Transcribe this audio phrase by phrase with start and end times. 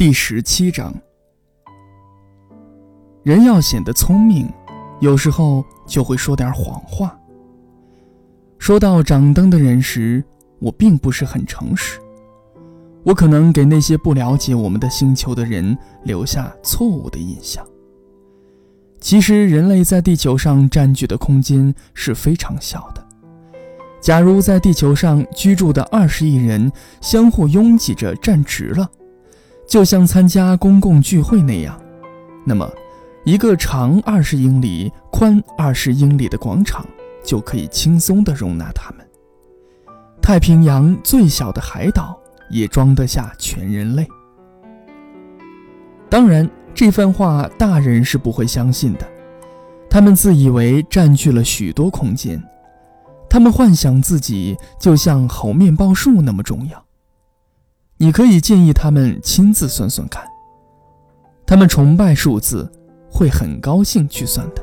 [0.00, 0.94] 第十七章，
[3.22, 4.50] 人要显得聪明，
[4.98, 7.14] 有时候就会说点谎话。
[8.58, 10.24] 说到掌灯的人时，
[10.58, 12.00] 我并不是很诚实，
[13.02, 17.62] 我可能给那些不了解我们的星球的人留下错误的印象。
[19.02, 23.06] 其实，人类在地球上占据的空间是非常小的。
[24.00, 28.90] 假如在地球上居住的二十亿人相互拥挤着站直了。
[29.70, 31.80] 就像参加公共聚会那样，
[32.44, 32.68] 那么，
[33.24, 36.84] 一个长二十英里、宽二十英里的广场
[37.24, 39.06] 就可以轻松地容纳他们。
[40.20, 42.18] 太平洋最小的海岛
[42.50, 44.04] 也装得下全人类。
[46.08, 49.08] 当然，这番话大人是不会相信的，
[49.88, 52.42] 他们自以为占据了许多空间，
[53.28, 56.84] 他们幻想自己就像猴面包树那么重要。
[58.02, 60.24] 你可以建议他们亲自算算看，
[61.44, 62.66] 他们崇拜数字，
[63.10, 64.62] 会很高兴去算的。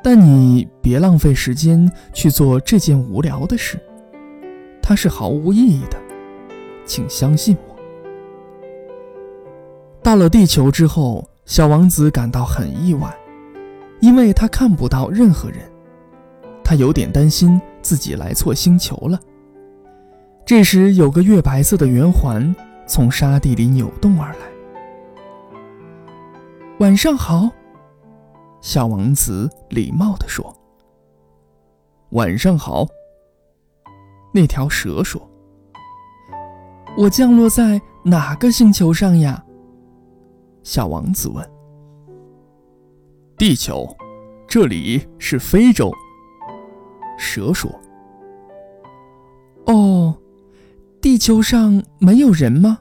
[0.00, 3.76] 但你别浪费时间去做这件无聊的事，
[4.80, 5.98] 它是毫无意义的，
[6.86, 7.74] 请相信我。
[10.00, 13.12] 到了地球之后，小王子感到很意外，
[14.00, 15.58] 因为他看不到任何人，
[16.62, 19.18] 他有点担心自己来错星球了。
[20.46, 22.54] 这时，有个月白色的圆环
[22.86, 24.38] 从沙地里扭动而来。
[26.80, 27.48] 晚上好，
[28.60, 30.54] 小王子礼貌地说。
[32.10, 32.86] 晚上好，
[34.34, 35.20] 那条蛇说。
[36.94, 39.42] 我降落在哪个星球上呀？
[40.62, 41.50] 小王子问。
[43.38, 43.96] 地球，
[44.46, 45.90] 这里是非洲。
[47.16, 47.70] 蛇说。
[51.14, 52.76] 地球上没有人吗？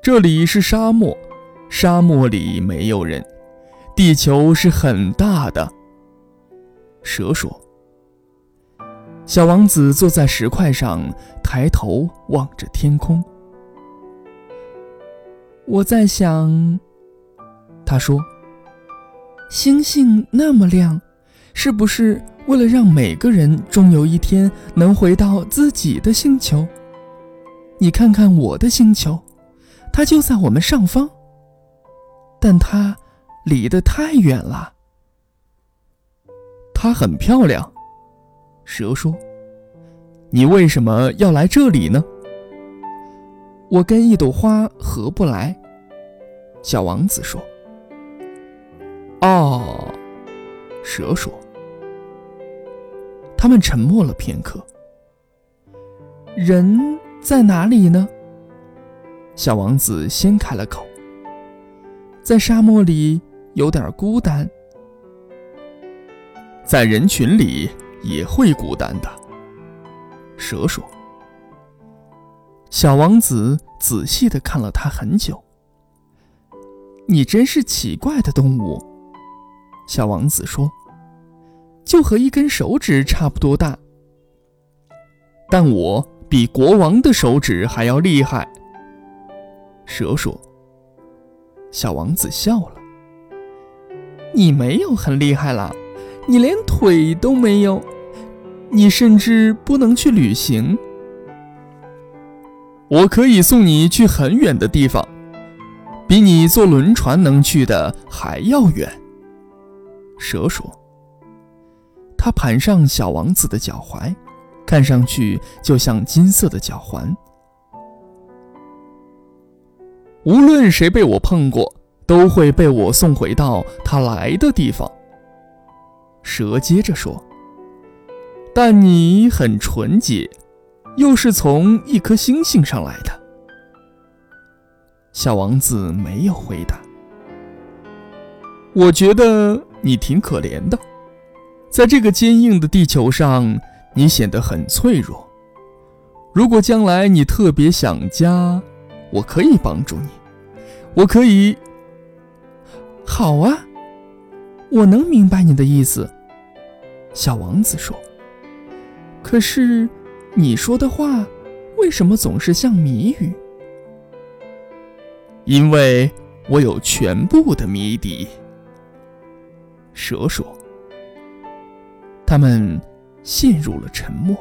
[0.00, 1.18] 这里是沙漠，
[1.68, 3.20] 沙漠里没有人。
[3.96, 5.68] 地球是很大的。
[7.02, 7.60] 蛇说。
[9.24, 11.02] 小王子坐在石块上，
[11.42, 13.20] 抬头望着天空。
[15.66, 16.78] 我在想，
[17.84, 18.24] 他说
[19.50, 21.02] ：“星星那么亮，
[21.54, 26.66] 是不是？”为了让每个人终有一天能回到自己的星球，
[27.78, 29.18] 你看看我的星球，
[29.92, 31.10] 它就在我们上方，
[32.40, 32.96] 但它
[33.44, 34.72] 离得太远了。
[36.72, 37.72] 它很漂亮，
[38.64, 39.12] 蛇说
[40.30, 42.04] ：“你为什么要来这里呢？”
[43.68, 45.56] 我跟一朵花合不来，
[46.62, 47.42] 小王子说。
[49.22, 49.92] 哦，
[50.84, 51.32] 蛇说。
[53.36, 54.64] 他们沉默了片刻。
[56.36, 58.08] 人在哪里呢？
[59.34, 60.86] 小王子先开了口。
[62.22, 63.20] 在沙漠里
[63.54, 64.48] 有点孤单。
[66.64, 67.70] 在人群里
[68.02, 69.08] 也会孤单的。
[70.36, 70.84] 蛇说。
[72.70, 75.42] 小王子仔细的看了他很久。
[77.06, 78.84] 你真是奇怪的动物。
[79.86, 80.68] 小王子说。
[81.86, 83.78] 就和一根手指差不多大，
[85.48, 88.46] 但我比国王的手指还要厉害。
[89.86, 90.38] 蛇说
[91.70, 92.72] ：“小王子笑了。
[94.34, 95.72] 你没有很厉害啦，
[96.26, 97.80] 你连腿都没有，
[98.68, 100.76] 你甚至不能去旅行。
[102.88, 105.06] 我可以送你去很远的地方，
[106.08, 108.92] 比你坐轮船能去的还要远。”
[110.18, 110.68] 蛇说。
[112.26, 114.12] 他盘上小王子的脚踝，
[114.66, 117.16] 看上去就像金色的脚环。
[120.24, 121.72] 无论谁被我碰过，
[122.04, 124.90] 都会被我送回到他来的地方。
[126.24, 127.22] 蛇接着说
[128.52, 130.28] ：“但你很纯洁，
[130.96, 133.20] 又是从一颗星星上来的。”
[135.14, 136.80] 小王子没有回答。
[138.74, 140.76] 我觉得你挺可怜的。
[141.76, 143.60] 在这个坚硬的地球上，
[143.92, 145.28] 你显得很脆弱。
[146.32, 148.62] 如果将来你特别想家，
[149.10, 150.08] 我可以帮助你。
[150.94, 151.54] 我可以。
[153.04, 153.66] 好啊，
[154.70, 156.10] 我能明白你的意思。
[157.12, 157.94] 小王子说。
[159.22, 159.86] 可是，
[160.32, 161.26] 你说的话
[161.76, 163.34] 为什么总是像谜语？
[165.44, 166.10] 因为
[166.48, 168.26] 我有全部的谜底。
[169.92, 170.55] 蛇说。
[172.36, 172.78] 他们
[173.22, 174.36] 陷入了沉默。